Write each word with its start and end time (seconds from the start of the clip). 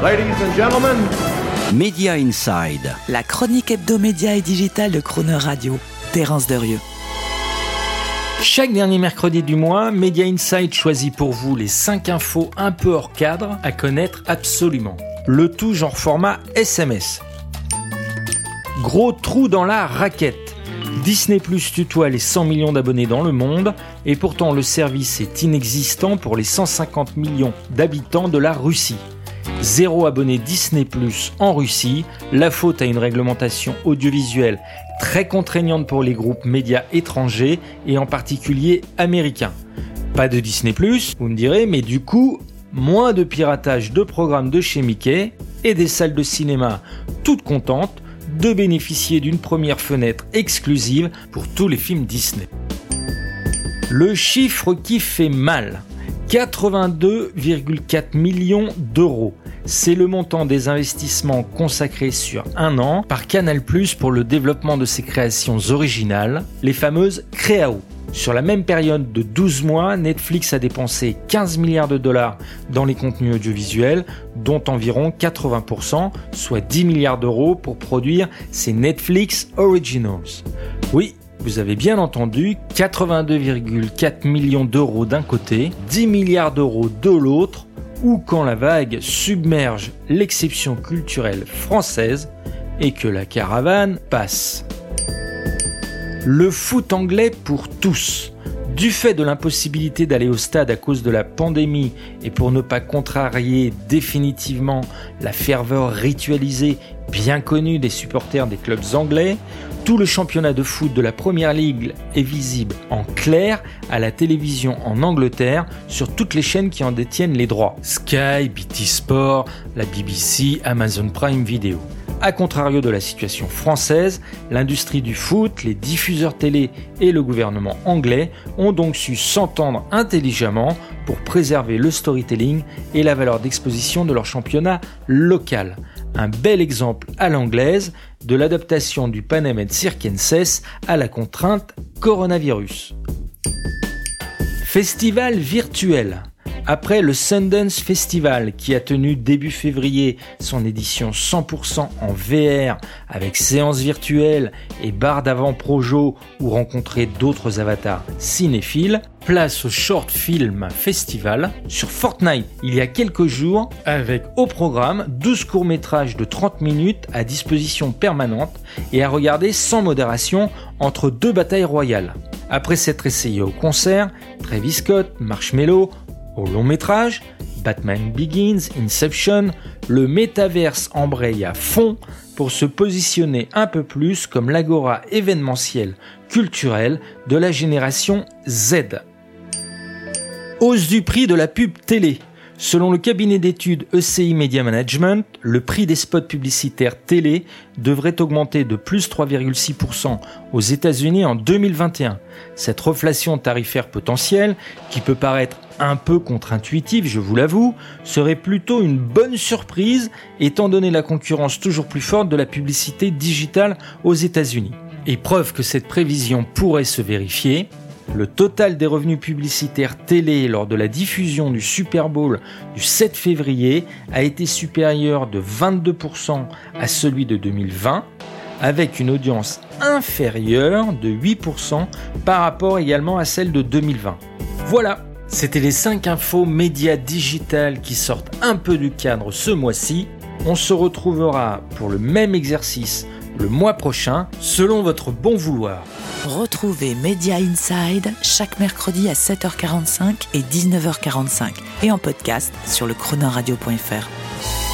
Ladies 0.00 0.40
and 0.40 0.54
gentlemen, 0.54 0.96
Media 1.74 2.16
Inside. 2.16 2.94
La 3.08 3.24
chronique 3.24 3.72
hebdomédia 3.72 4.36
et 4.36 4.40
digitale 4.40 4.92
de 4.92 5.00
Croner 5.00 5.34
Radio. 5.34 5.76
Terence 6.12 6.46
Derieux. 6.46 6.78
Chaque 8.40 8.72
dernier 8.72 8.98
mercredi 8.98 9.42
du 9.42 9.56
mois, 9.56 9.90
Media 9.90 10.24
Inside 10.24 10.72
choisit 10.72 11.16
pour 11.16 11.32
vous 11.32 11.56
les 11.56 11.66
5 11.66 12.10
infos 12.10 12.48
un 12.56 12.70
peu 12.70 12.90
hors 12.90 13.12
cadre 13.12 13.58
à 13.64 13.72
connaître 13.72 14.22
absolument. 14.28 14.96
Le 15.26 15.50
tout 15.50 15.74
genre 15.74 15.98
format 15.98 16.38
SMS. 16.54 17.20
Gros 18.82 19.10
trou 19.10 19.48
dans 19.48 19.64
la 19.64 19.88
raquette. 19.88 20.54
Disney 21.02 21.40
Plus 21.40 21.72
tutoie 21.72 22.08
les 22.08 22.20
100 22.20 22.44
millions 22.44 22.72
d'abonnés 22.72 23.06
dans 23.06 23.24
le 23.24 23.32
monde 23.32 23.74
et 24.06 24.14
pourtant 24.14 24.52
le 24.52 24.62
service 24.62 25.20
est 25.20 25.42
inexistant 25.42 26.16
pour 26.16 26.36
les 26.36 26.44
150 26.44 27.16
millions 27.16 27.52
d'habitants 27.70 28.28
de 28.28 28.38
la 28.38 28.52
Russie. 28.52 28.94
Zéro 29.60 30.06
abonné 30.06 30.38
Disney 30.38 30.84
Plus 30.84 31.32
en 31.40 31.52
Russie, 31.52 32.04
la 32.32 32.50
faute 32.50 32.80
à 32.80 32.84
une 32.84 32.98
réglementation 32.98 33.74
audiovisuelle 33.84 34.60
très 35.00 35.26
contraignante 35.26 35.88
pour 35.88 36.02
les 36.02 36.14
groupes 36.14 36.44
médias 36.44 36.84
étrangers 36.92 37.58
et 37.86 37.98
en 37.98 38.06
particulier 38.06 38.82
américains. 38.98 39.52
Pas 40.14 40.28
de 40.28 40.38
Disney 40.38 40.72
Plus, 40.72 41.14
vous 41.18 41.28
me 41.28 41.34
direz, 41.34 41.66
mais 41.66 41.82
du 41.82 42.00
coup, 42.00 42.40
moins 42.72 43.12
de 43.12 43.24
piratage 43.24 43.92
de 43.92 44.04
programmes 44.04 44.50
de 44.50 44.60
chez 44.60 44.80
Mickey 44.80 45.32
et 45.64 45.74
des 45.74 45.88
salles 45.88 46.14
de 46.14 46.22
cinéma 46.22 46.80
toutes 47.24 47.42
contentes 47.42 48.02
de 48.40 48.52
bénéficier 48.52 49.20
d'une 49.20 49.38
première 49.38 49.80
fenêtre 49.80 50.24
exclusive 50.34 51.10
pour 51.32 51.48
tous 51.48 51.66
les 51.66 51.76
films 51.76 52.04
Disney. 52.04 52.48
Le 53.90 54.14
chiffre 54.14 54.74
qui 54.74 55.00
fait 55.00 55.28
mal. 55.28 55.82
82,4 56.28 58.16
millions 58.16 58.68
d'euros. 58.76 59.34
C'est 59.70 59.94
le 59.94 60.06
montant 60.06 60.46
des 60.46 60.70
investissements 60.70 61.42
consacrés 61.42 62.10
sur 62.10 62.42
un 62.56 62.78
an 62.78 63.02
par 63.06 63.26
Canal⁇ 63.26 63.58
pour 63.98 64.10
le 64.10 64.24
développement 64.24 64.78
de 64.78 64.86
ses 64.86 65.02
créations 65.02 65.58
originales, 65.68 66.44
les 66.62 66.72
fameuses 66.72 67.26
Créao. 67.32 67.82
Sur 68.12 68.32
la 68.32 68.40
même 68.40 68.64
période 68.64 69.12
de 69.12 69.20
12 69.20 69.64
mois, 69.64 69.98
Netflix 69.98 70.54
a 70.54 70.58
dépensé 70.58 71.18
15 71.28 71.58
milliards 71.58 71.86
de 71.86 71.98
dollars 71.98 72.38
dans 72.70 72.86
les 72.86 72.94
contenus 72.94 73.34
audiovisuels, 73.34 74.06
dont 74.36 74.64
environ 74.68 75.10
80%, 75.10 76.12
soit 76.32 76.62
10 76.62 76.86
milliards 76.86 77.18
d'euros 77.18 77.54
pour 77.54 77.76
produire 77.76 78.30
ses 78.50 78.72
Netflix 78.72 79.50
Originals. 79.58 80.44
Oui, 80.94 81.14
vous 81.40 81.58
avez 81.58 81.76
bien 81.76 81.98
entendu, 81.98 82.56
82,4 82.74 84.26
millions 84.26 84.64
d'euros 84.64 85.04
d'un 85.04 85.22
côté, 85.22 85.72
10 85.90 86.06
milliards 86.06 86.52
d'euros 86.52 86.88
de 86.88 87.10
l'autre, 87.10 87.67
ou 88.02 88.18
quand 88.18 88.44
la 88.44 88.54
vague 88.54 88.98
submerge 89.00 89.92
l'exception 90.08 90.76
culturelle 90.76 91.44
française 91.46 92.28
et 92.80 92.92
que 92.92 93.08
la 93.08 93.26
caravane 93.26 93.98
passe. 94.10 94.64
Le 96.24 96.50
foot 96.50 96.92
anglais 96.92 97.30
pour 97.44 97.68
tous. 97.68 98.32
Du 98.78 98.92
fait 98.92 99.12
de 99.12 99.24
l'impossibilité 99.24 100.06
d'aller 100.06 100.28
au 100.28 100.36
stade 100.36 100.70
à 100.70 100.76
cause 100.76 101.02
de 101.02 101.10
la 101.10 101.24
pandémie 101.24 101.92
et 102.22 102.30
pour 102.30 102.52
ne 102.52 102.60
pas 102.60 102.78
contrarier 102.78 103.72
définitivement 103.88 104.82
la 105.20 105.32
ferveur 105.32 105.92
ritualisée 105.92 106.78
bien 107.10 107.40
connue 107.40 107.80
des 107.80 107.88
supporters 107.88 108.46
des 108.46 108.56
clubs 108.56 108.94
anglais, 108.94 109.36
tout 109.84 109.98
le 109.98 110.04
championnat 110.04 110.52
de 110.52 110.62
foot 110.62 110.94
de 110.94 111.00
la 111.00 111.10
Première 111.10 111.54
Ligue 111.54 111.92
est 112.14 112.22
visible 112.22 112.76
en 112.90 113.02
clair 113.02 113.64
à 113.90 113.98
la 113.98 114.12
télévision 114.12 114.76
en 114.86 115.02
Angleterre 115.02 115.66
sur 115.88 116.14
toutes 116.14 116.34
les 116.34 116.42
chaînes 116.42 116.70
qui 116.70 116.84
en 116.84 116.92
détiennent 116.92 117.36
les 117.36 117.48
droits. 117.48 117.74
Sky, 117.82 118.48
BT 118.48 118.84
Sport, 118.84 119.46
la 119.74 119.86
BBC, 119.86 120.60
Amazon 120.62 121.08
Prime 121.08 121.42
Video. 121.42 121.80
A 122.20 122.32
contrario 122.32 122.80
de 122.80 122.90
la 122.90 122.98
situation 122.98 123.46
française, 123.46 124.20
l'industrie 124.50 125.02
du 125.02 125.14
foot, 125.14 125.62
les 125.62 125.74
diffuseurs 125.74 126.36
télé 126.36 126.70
et 127.00 127.12
le 127.12 127.22
gouvernement 127.22 127.76
anglais 127.84 128.32
ont 128.56 128.72
donc 128.72 128.96
su 128.96 129.14
s'entendre 129.14 129.86
intelligemment 129.92 130.76
pour 131.06 131.16
préserver 131.18 131.78
le 131.78 131.92
storytelling 131.92 132.64
et 132.92 133.04
la 133.04 133.14
valeur 133.14 133.38
d'exposition 133.38 134.04
de 134.04 134.12
leur 134.12 134.26
championnat 134.26 134.80
local. 135.06 135.76
Un 136.16 136.28
bel 136.28 136.60
exemple 136.60 137.06
à 137.18 137.28
l'anglaise 137.28 137.92
de 138.24 138.34
l'adaptation 138.34 139.06
du 139.06 139.22
Panem 139.22 139.68
Circenses 139.68 140.62
à 140.88 140.96
la 140.96 141.06
contrainte 141.06 141.76
coronavirus. 142.00 142.96
Festival 144.64 145.34
virtuel. 145.36 146.24
Après 146.70 147.00
le 147.00 147.14
Sundance 147.14 147.80
Festival 147.80 148.52
qui 148.52 148.74
a 148.74 148.80
tenu 148.80 149.16
début 149.16 149.50
février 149.50 150.18
son 150.38 150.66
édition 150.66 151.12
100% 151.12 151.88
en 152.02 152.12
VR 152.12 152.76
avec 153.08 153.36
séances 153.36 153.78
virtuelles 153.78 154.52
et 154.82 154.92
barres 154.92 155.22
d'avant-projo 155.22 156.16
où 156.40 156.50
rencontrer 156.50 157.06
d'autres 157.06 157.58
avatars 157.58 158.04
cinéphiles, 158.18 159.00
place 159.24 159.64
au 159.64 159.70
Short 159.70 160.10
Film 160.10 160.68
Festival 160.70 161.52
sur 161.68 161.90
Fortnite 161.90 162.44
il 162.62 162.74
y 162.74 162.82
a 162.82 162.86
quelques 162.86 163.28
jours 163.28 163.70
avec 163.86 164.24
au 164.36 164.46
programme 164.46 165.06
12 165.08 165.44
courts-métrages 165.44 166.18
de 166.18 166.26
30 166.26 166.60
minutes 166.60 167.06
à 167.14 167.24
disposition 167.24 167.92
permanente 167.92 168.60
et 168.92 169.02
à 169.02 169.08
regarder 169.08 169.54
sans 169.54 169.80
modération 169.80 170.50
entre 170.80 171.08
deux 171.08 171.32
batailles 171.32 171.64
royales. 171.64 172.12
Après 172.50 172.76
s'être 172.76 173.06
essayé 173.06 173.40
au 173.40 173.50
concert, 173.50 174.10
Travis 174.42 174.72
Scott, 174.72 175.12
Marshmello, 175.18 175.90
au 176.38 176.46
long 176.46 176.62
métrage, 176.62 177.22
Batman 177.64 178.12
Begins, 178.12 178.70
Inception, 178.80 179.48
le 179.88 180.06
métaverse 180.06 180.90
embraye 180.94 181.44
à 181.44 181.54
fond 181.54 181.96
pour 182.36 182.50
se 182.50 182.64
positionner 182.64 183.48
un 183.52 183.66
peu 183.66 183.82
plus 183.82 184.26
comme 184.26 184.50
l'agora 184.50 185.02
événementielle 185.10 185.94
culturelle 186.28 187.00
de 187.26 187.36
la 187.36 187.50
génération 187.50 188.24
Z. 188.46 189.00
Hausse 190.60 190.88
du 190.88 191.02
prix 191.02 191.26
de 191.26 191.34
la 191.34 191.48
pub 191.48 191.72
télé. 191.84 192.18
Selon 192.60 192.90
le 192.90 192.98
cabinet 192.98 193.38
d'études 193.38 193.86
ECI 193.94 194.34
Media 194.34 194.64
Management, 194.64 195.24
le 195.42 195.60
prix 195.60 195.86
des 195.86 195.94
spots 195.94 196.22
publicitaires 196.22 197.00
télé 197.00 197.44
devrait 197.76 198.20
augmenter 198.20 198.64
de 198.64 198.74
plus 198.74 199.08
3,6% 199.08 200.18
aux 200.52 200.60
États-Unis 200.60 201.24
en 201.24 201.36
2021. 201.36 202.18
Cette 202.56 202.80
reflation 202.80 203.38
tarifaire 203.38 203.88
potentielle, 203.88 204.56
qui 204.90 205.00
peut 205.00 205.14
paraître 205.14 205.56
un 205.80 205.96
peu 205.96 206.18
contre-intuitive, 206.18 207.06
je 207.06 207.20
vous 207.20 207.36
l'avoue, 207.36 207.74
serait 208.04 208.36
plutôt 208.36 208.82
une 208.82 208.98
bonne 208.98 209.36
surprise 209.36 210.10
étant 210.40 210.68
donné 210.68 210.90
la 210.90 211.02
concurrence 211.02 211.60
toujours 211.60 211.86
plus 211.86 212.00
forte 212.00 212.28
de 212.28 212.36
la 212.36 212.46
publicité 212.46 213.10
digitale 213.10 213.76
aux 214.04 214.14
États-Unis. 214.14 214.72
Et 215.06 215.16
preuve 215.16 215.52
que 215.52 215.62
cette 215.62 215.88
prévision 215.88 216.44
pourrait 216.54 216.84
se 216.84 217.02
vérifier, 217.02 217.68
le 218.14 218.26
total 218.26 218.76
des 218.76 218.86
revenus 218.86 219.20
publicitaires 219.20 219.96
télé 219.96 220.48
lors 220.48 220.66
de 220.66 220.74
la 220.74 220.88
diffusion 220.88 221.50
du 221.50 221.60
Super 221.60 222.08
Bowl 222.08 222.40
du 222.74 222.80
7 222.80 223.16
février 223.16 223.84
a 224.12 224.22
été 224.22 224.46
supérieur 224.46 225.26
de 225.26 225.40
22% 225.40 226.46
à 226.74 226.88
celui 226.88 227.26
de 227.26 227.36
2020, 227.36 228.04
avec 228.60 228.98
une 228.98 229.10
audience 229.10 229.60
inférieure 229.80 230.92
de 230.92 231.10
8% 231.10 231.86
par 232.24 232.40
rapport 232.40 232.78
également 232.78 233.18
à 233.18 233.24
celle 233.24 233.52
de 233.52 233.62
2020. 233.62 234.16
Voilà, 234.66 235.04
c'était 235.28 235.60
les 235.60 235.70
5 235.70 236.06
infos 236.06 236.44
médias 236.44 236.96
digitales 236.96 237.80
qui 237.80 237.94
sortent 237.94 238.34
un 238.42 238.56
peu 238.56 238.78
du 238.78 238.90
cadre 238.90 239.30
ce 239.30 239.50
mois-ci. 239.50 240.08
On 240.46 240.54
se 240.54 240.72
retrouvera 240.72 241.60
pour 241.76 241.88
le 241.88 241.98
même 241.98 242.34
exercice 242.34 243.06
le 243.38 243.48
mois 243.48 243.74
prochain, 243.74 244.26
selon 244.40 244.82
votre 244.82 245.12
bon 245.12 245.36
vouloir. 245.36 245.84
Retrouvez 246.26 246.94
Media 246.96 247.36
Inside 247.36 248.12
chaque 248.22 248.58
mercredi 248.58 249.08
à 249.08 249.12
7h45 249.12 250.14
et 250.34 250.40
19h45 250.40 251.52
et 251.84 251.92
en 251.92 251.98
podcast 251.98 252.52
sur 252.66 252.86
le 252.86 252.94
chronoradio.fr. 252.94 254.67